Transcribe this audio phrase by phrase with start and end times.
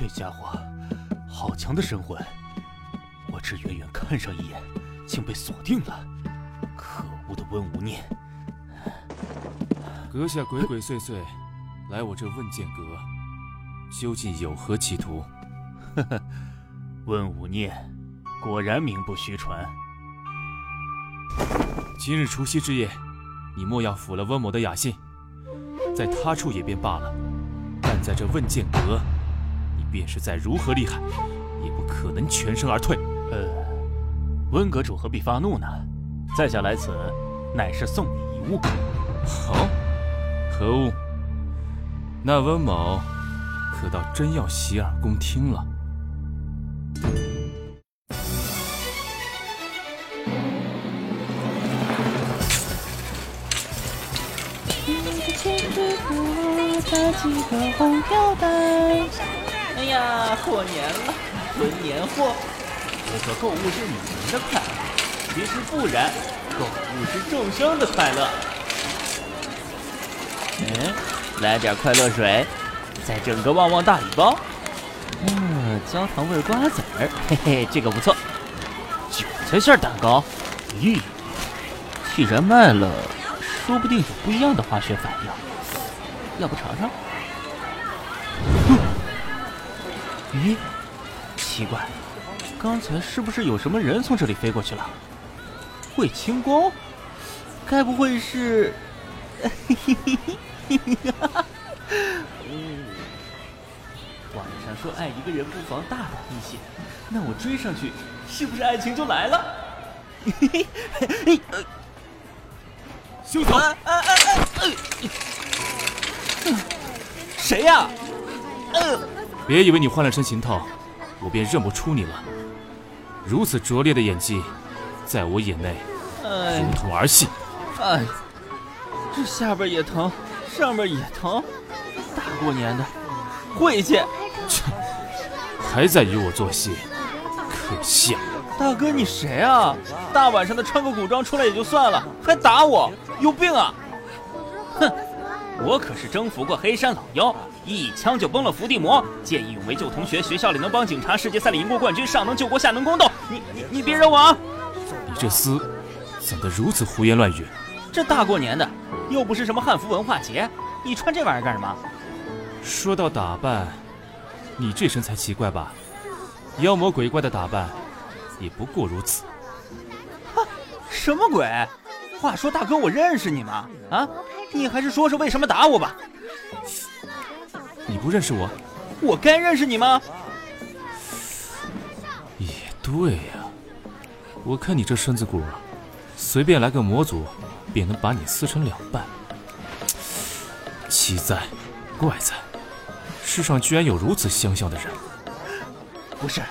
[0.00, 0.58] 这家伙
[1.28, 2.18] 好强的神魂，
[3.30, 4.58] 我只远远看上一眼，
[5.06, 6.02] 竟被锁定了。
[6.74, 8.02] 可恶的温无念！
[10.10, 11.20] 阁下鬼鬼祟祟
[11.90, 12.82] 来我这问剑阁，
[14.00, 15.22] 究竟有何企图？
[15.94, 16.22] 呵呵，
[17.04, 17.70] 温无念
[18.42, 19.68] 果然名不虚传。
[21.98, 22.88] 今日除夕之夜，
[23.54, 24.94] 你莫要抚了温某的雅兴，
[25.94, 27.14] 在他处也便罢了，
[27.82, 29.19] 但在这问剑阁，你
[29.90, 31.00] 便是再如何厉害，
[31.64, 32.96] 也不可能全身而退。
[33.30, 33.48] 呃，
[34.52, 35.66] 温阁主何必发怒呢？
[36.36, 36.90] 在下来此，
[37.54, 38.60] 乃是送你一物。
[39.26, 39.66] 好，
[40.52, 40.92] 何物？
[42.22, 43.00] 那温某
[43.74, 45.66] 可倒真要洗耳恭听了。
[57.22, 59.39] 几个红标单。
[59.90, 61.14] 呀，过年了，
[61.56, 62.32] 囤年货。
[63.12, 64.70] 我说购物是你们的快乐，
[65.34, 66.10] 其实不然，
[66.58, 68.28] 购物是众生的快乐。
[70.60, 70.94] 嗯，
[71.42, 72.46] 来点快乐水，
[73.04, 74.38] 再整个旺旺大礼包。
[75.26, 78.14] 嗯，焦糖味瓜子儿，嘿嘿，这个不错。
[79.10, 80.22] 韭菜馅蛋糕，
[80.80, 81.00] 咦，
[82.14, 82.88] 既然卖了，
[83.66, 85.30] 说不定有不一样的化学反应。
[86.40, 86.88] 要不尝尝？
[90.32, 90.56] 咦，
[91.36, 91.86] 奇怪，
[92.58, 94.88] 刚才是不是有什么人从这里飞过去了？
[95.96, 96.72] 会轻功？
[97.66, 98.72] 该不会是……
[99.42, 100.18] 嗯，
[104.34, 106.56] 网上说爱一个人不妨大胆一些，
[107.08, 107.90] 那我追上去，
[108.28, 109.44] 是不是爱情就来了？
[110.40, 110.66] 嘿
[111.26, 111.40] 嘿，
[113.26, 113.60] 休走！
[117.38, 117.90] 谁呀？
[119.50, 120.60] 别以为你换了身行头，
[121.18, 122.22] 我便认不出你了。
[123.26, 124.40] 如此拙劣的演技，
[125.04, 125.74] 在我眼内
[126.22, 127.26] 如同儿戏。
[127.82, 128.00] 哎，
[129.12, 130.08] 这下边也疼，
[130.56, 131.42] 上边也疼，
[132.14, 132.86] 大过年的，
[133.58, 134.00] 晦气！
[134.46, 134.62] 切，
[135.58, 136.76] 还在与我做戏，
[137.48, 138.16] 可笑！
[138.56, 139.74] 大哥，你谁啊？
[140.12, 143.74] 大晚上的穿个古装出来也就算了，还打我，有病啊！
[145.60, 145.66] 哼！
[145.66, 147.34] 我可是征服过黑山老妖，
[147.64, 149.04] 一枪就崩了伏地魔。
[149.22, 153.10] 见义勇为救同学，学校里能帮警察，世界赛里赢过冠军，上能救国，下能宫斗。
[153.28, 154.36] 你你你别惹我啊！
[155.06, 155.60] 你这厮
[156.20, 157.46] 怎的如此胡言乱语？
[157.92, 158.68] 这大过年的，
[159.10, 160.48] 又不是什么汉服文化节，
[160.84, 161.76] 你穿这玩意儿干什么？
[162.62, 163.66] 说到打扮，
[164.56, 165.72] 你这身才奇怪吧？
[166.58, 167.68] 妖魔鬼怪的打扮，
[168.38, 169.24] 也不过如此。
[170.34, 170.42] 哈，
[170.90, 171.48] 什么鬼？
[172.20, 173.66] 话说大哥，我认识你吗？
[173.90, 174.08] 啊？
[174.52, 175.96] 你还是说说为什么打我吧。
[177.86, 178.48] 你不认识我，
[179.00, 180.00] 我该认识你吗？
[182.38, 182.48] 也
[182.82, 183.44] 对呀，
[184.44, 185.58] 我看你这身子骨，啊
[186.16, 187.24] 随便来个魔族，
[187.72, 189.04] 便能把你撕成两半。
[190.88, 191.42] 奇哉，
[191.98, 192.34] 怪哉，
[193.24, 194.86] 世上居然有如此相像的人。
[196.20, 196.42] 不是，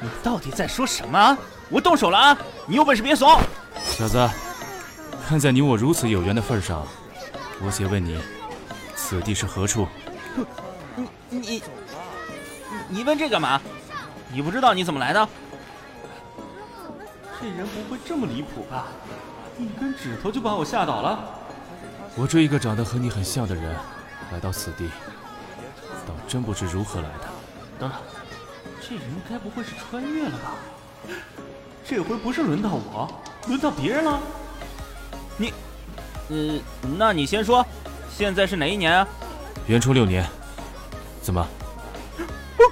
[0.00, 1.36] 你到底在说什么啊？
[1.70, 2.38] 我动手了啊！
[2.66, 3.40] 你有本事别怂！
[3.82, 4.30] 小子，
[5.26, 6.86] 看在你我如此有缘的份上。
[7.60, 8.18] 我且问你，
[8.94, 9.86] 此地是何处？
[11.30, 11.62] 你你
[12.88, 13.60] 你问这干嘛？
[14.32, 15.28] 你不知道你怎么来的？
[17.40, 18.86] 这人不会这么离谱吧？
[19.58, 21.18] 一根指头就把我吓倒了？
[22.16, 23.76] 我追一个长得和你很像的人，
[24.32, 24.90] 来到此地，
[26.06, 27.28] 倒真不知如何来的。
[27.78, 27.98] 等等，
[28.80, 30.54] 这人该不会是穿越了吧？
[31.84, 33.08] 这回不是轮到我，
[33.46, 34.20] 轮到别人了。
[35.36, 35.52] 你。
[36.28, 36.60] 呃，
[36.96, 37.64] 那你先说，
[38.10, 39.06] 现在是哪一年啊？
[39.66, 40.26] 元初六年。
[41.22, 41.46] 怎么？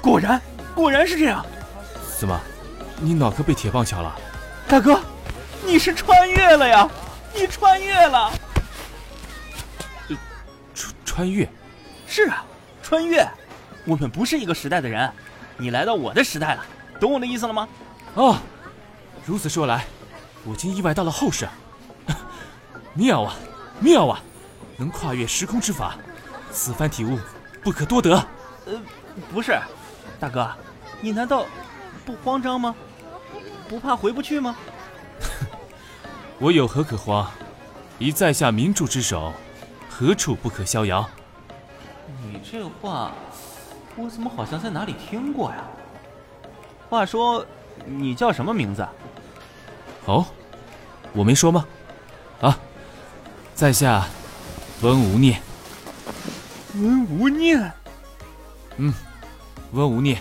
[0.02, 0.40] 果然，
[0.74, 1.44] 果然是这样。
[2.18, 2.38] 怎么？
[3.00, 4.14] 你脑壳被铁棒敲了？
[4.68, 5.00] 大哥，
[5.64, 6.88] 你是穿越了呀！
[7.34, 8.32] 你穿越了。
[10.74, 11.48] 穿穿越？
[12.06, 12.44] 是啊，
[12.82, 13.26] 穿越。
[13.84, 15.10] 我们不是一个时代的人，
[15.56, 16.64] 你来到我的时代了，
[17.00, 17.68] 懂我的意思了吗？
[18.14, 18.36] 哦，
[19.24, 19.84] 如此说来，
[20.44, 21.48] 我竟意外到了后世。
[22.94, 23.34] 妙啊，
[23.82, 24.22] 妙啊！
[24.76, 25.96] 能跨越时空之法，
[26.50, 27.18] 此番体悟
[27.62, 28.14] 不可多得。
[28.66, 28.80] 呃，
[29.32, 29.60] 不是，
[30.18, 30.50] 大哥，
[31.00, 31.44] 你难道
[32.06, 32.74] 不慌张吗？
[33.68, 34.56] 不怕回不去吗？
[36.38, 37.30] 我有何可慌？
[37.98, 39.32] 以在下明柱之手，
[39.88, 41.08] 何处不可逍遥？
[42.24, 43.12] 你这话，
[43.96, 45.64] 我怎么好像在哪里听过呀？
[46.88, 47.44] 话说，
[47.86, 48.86] 你叫什么名字？
[50.06, 50.26] 哦，
[51.12, 51.64] 我没说吗？
[53.62, 53.64] 啊！
[53.64, 54.04] 在下
[54.80, 55.40] 温无念。
[56.74, 57.72] 温无念，
[58.76, 58.92] 嗯，
[59.70, 60.20] 温无念，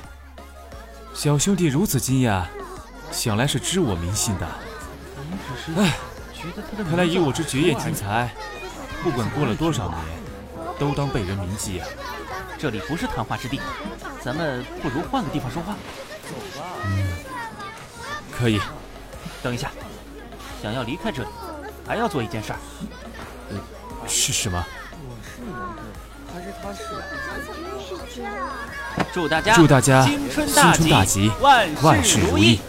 [1.16, 2.46] 小兄弟如此惊讶，
[3.12, 4.48] 想来是知我名姓的。
[5.76, 5.98] 唉，
[6.88, 8.30] 看来以我之绝艳精才，
[9.02, 9.98] 不管过了多少年，
[10.78, 11.88] 都当被人铭记啊。
[12.60, 13.60] 这里不是谈话之地，
[14.24, 15.76] 咱们不如换个地方说话。
[16.86, 17.08] 嗯，
[18.32, 18.62] 可以。
[19.42, 19.72] 等一下，
[20.62, 21.30] 想要离开这里，
[21.88, 22.60] 还要做一件事儿。
[23.52, 23.60] 嗯，
[24.08, 24.66] 是什么？
[26.34, 26.84] 还是他是？
[29.14, 32.60] 祝大家祝大家新春大吉，万事如意。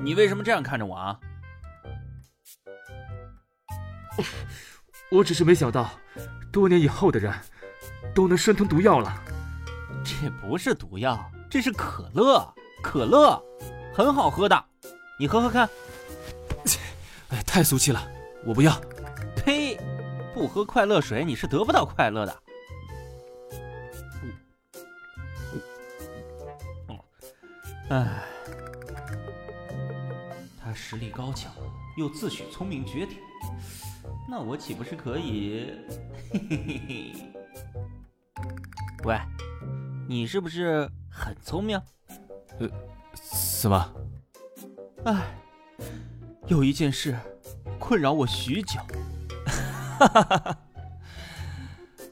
[0.00, 1.18] 你为什么这样看着我啊？
[5.10, 5.90] 我只是没想到，
[6.52, 7.32] 多年以后的人
[8.14, 9.22] 都能生吞毒药了。
[10.04, 11.18] 这不是毒药，
[11.50, 13.42] 这是可乐，可乐，
[13.94, 14.64] 很好喝的，
[15.18, 15.68] 你喝喝看。
[17.30, 18.06] 哎，太俗气了，
[18.44, 18.78] 我不要。
[19.36, 19.78] 呸！
[20.34, 22.42] 不喝快乐水你是得不到快乐的。
[27.88, 28.22] 唉，
[30.62, 31.50] 他实力高强，
[31.96, 33.18] 又自诩聪明绝顶。
[34.30, 35.72] 那我岂不是可以？
[36.30, 37.14] 嘿嘿嘿嘿！
[39.04, 39.18] 喂，
[40.06, 41.80] 你是不是很聪明？
[42.58, 42.68] 呃，
[43.14, 43.94] 什么？
[45.06, 45.34] 哎，
[46.46, 47.16] 有一件事
[47.78, 48.78] 困扰我许久。
[49.98, 50.58] 哈哈哈哈！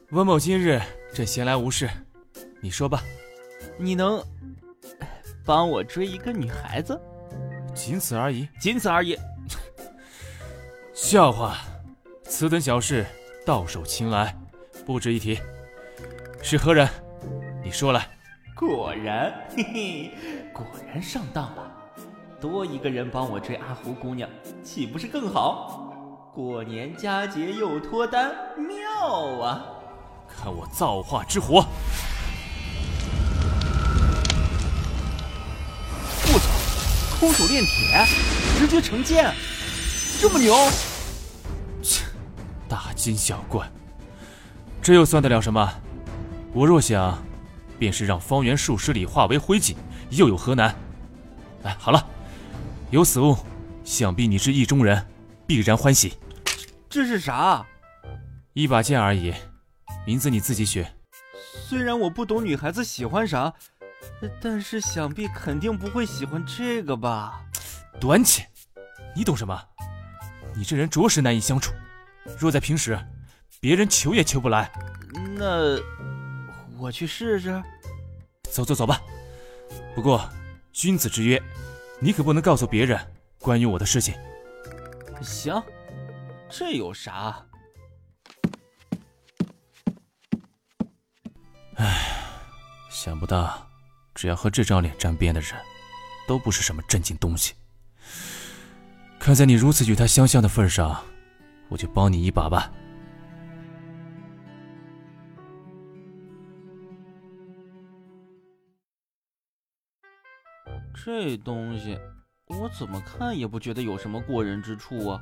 [0.09, 0.81] 温某今日
[1.13, 1.87] 正闲来无事，
[2.61, 3.03] 你说吧。
[3.77, 4.19] 你能
[5.45, 6.99] 帮我追一个女孩子？
[7.75, 8.49] 仅此而已？
[8.59, 9.15] 仅此而已。
[10.95, 11.59] 笑话。
[12.29, 13.05] 此等小事，
[13.45, 14.35] 到手擒来，
[14.85, 15.39] 不值一提。
[16.43, 16.87] 是何人？
[17.63, 18.05] 你说来。
[18.53, 20.11] 果然，嘿嘿，
[20.53, 21.71] 果然上当了。
[22.39, 24.29] 多一个人帮我追阿胡姑娘，
[24.63, 25.93] 岂不是更好？
[26.33, 29.65] 过年佳节又脱单，妙啊！
[30.27, 31.65] 看我造化之火！
[36.27, 38.05] 我操，空手炼铁，
[38.59, 39.33] 直接成剑，
[40.19, 40.53] 这么牛！
[43.07, 43.65] 大惊小怪，
[44.81, 45.73] 这又算得了什么？
[46.51, 47.17] 我若想，
[47.79, 49.77] 便是让方圆数十里化为灰烬，
[50.09, 50.75] 又有何难？
[51.63, 52.05] 哎，好了，
[52.91, 53.37] 有此物，
[53.85, 55.07] 想必你是意中人，
[55.45, 56.17] 必然欢喜。
[56.89, 57.65] 这是啥？
[58.51, 59.33] 一把剑而已，
[60.05, 60.85] 名字你自己取。
[61.69, 63.53] 虽然我不懂女孩子喜欢啥，
[64.41, 67.41] 但是想必肯定不会喜欢这个吧？
[68.01, 68.45] 短浅，
[69.15, 69.57] 你懂什么？
[70.53, 71.71] 你这人着实难以相处。
[72.39, 72.99] 若在平时，
[73.59, 74.71] 别人求也求不来。
[75.35, 75.79] 那
[76.77, 77.61] 我去试试。
[78.43, 79.01] 走走走吧。
[79.95, 80.29] 不过
[80.71, 81.41] 君子之约，
[81.99, 82.99] 你可不能告诉别人
[83.39, 84.13] 关于我的事情。
[85.21, 85.61] 行，
[86.49, 87.43] 这有啥？
[91.75, 92.21] 唉，
[92.89, 93.67] 想不到，
[94.13, 95.51] 只要和这张脸沾边的人，
[96.27, 97.53] 都不是什么正经东西。
[99.19, 101.03] 看在你如此与他相像的份上。
[101.69, 102.71] 我就帮你一把吧。
[110.93, 111.97] 这东西
[112.47, 115.21] 我怎么看也不觉得有什么过人之处啊！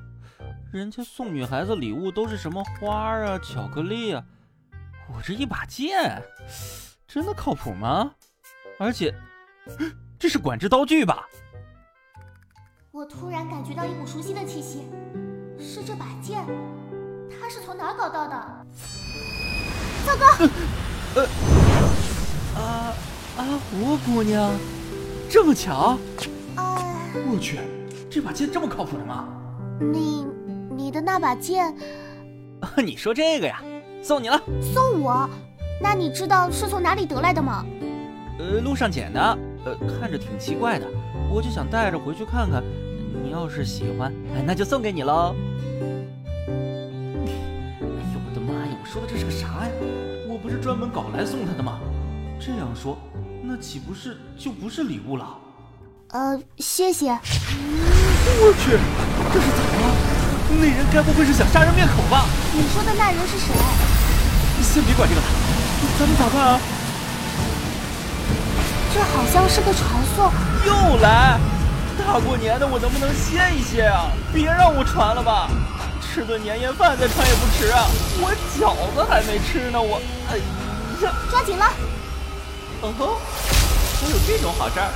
[0.72, 4.25] 人家送女孩子礼物都是什么花啊、巧克力啊，
[5.13, 6.22] 我这一把剑，
[7.08, 8.15] 真的靠谱吗？
[8.79, 9.13] 而且，
[10.17, 11.27] 这是管制刀具吧？
[12.91, 14.86] 我突然感觉到一股熟悉的气息。
[15.59, 16.45] 是这把剑，
[17.29, 18.35] 他是从哪搞到的？
[20.05, 20.50] 糟糕！
[21.15, 21.25] 呃，
[22.62, 22.93] 啊，
[23.38, 24.51] 阿胡姑娘，
[25.29, 25.97] 这么巧？
[26.55, 27.59] 哎，我去，
[28.09, 29.27] 这把剑这么靠谱的吗？
[29.79, 30.25] 你，
[30.75, 31.74] 你的那把剑？
[32.77, 33.62] 你说这个呀？
[34.01, 34.39] 送你了。
[34.62, 35.29] 送我？
[35.81, 37.65] 那你知道是从哪里得来的吗？
[38.39, 40.85] 呃，路上捡的，呃，看着挺奇怪的，
[41.31, 42.63] 我就想带着回去看看。
[43.24, 44.13] 你要是喜欢，
[44.45, 45.36] 那就送给你喽。
[46.48, 46.51] 哎
[48.13, 48.77] 呦我的妈呀！
[48.81, 49.72] 我说的这是个啥呀？
[50.27, 51.79] 我不是专门搞来送他的吗？
[52.39, 52.98] 这样说，
[53.43, 55.25] 那岂不是就不是礼物了？
[56.10, 57.10] 呃，谢谢。
[57.10, 58.77] 我去，
[59.34, 59.86] 这是怎么了？
[60.57, 62.25] 那人该不会是想杀人灭口吧？
[62.53, 63.53] 你说的那人是谁？
[64.62, 65.27] 先别管这个了，
[66.00, 66.60] 咱们咋办啊？
[68.93, 70.31] 这好像是个传送。
[70.65, 71.39] 又来。
[72.05, 74.12] 大过年的，我能不能歇一歇啊？
[74.31, 75.50] 别让我传了吧！
[76.01, 77.88] 吃顿年夜饭再传也不迟啊！
[78.21, 80.38] 我饺子还没吃呢，我哎
[81.03, 81.65] 呀抓紧了！
[82.81, 83.17] 哦吼，
[84.00, 84.88] 还有这种好事儿？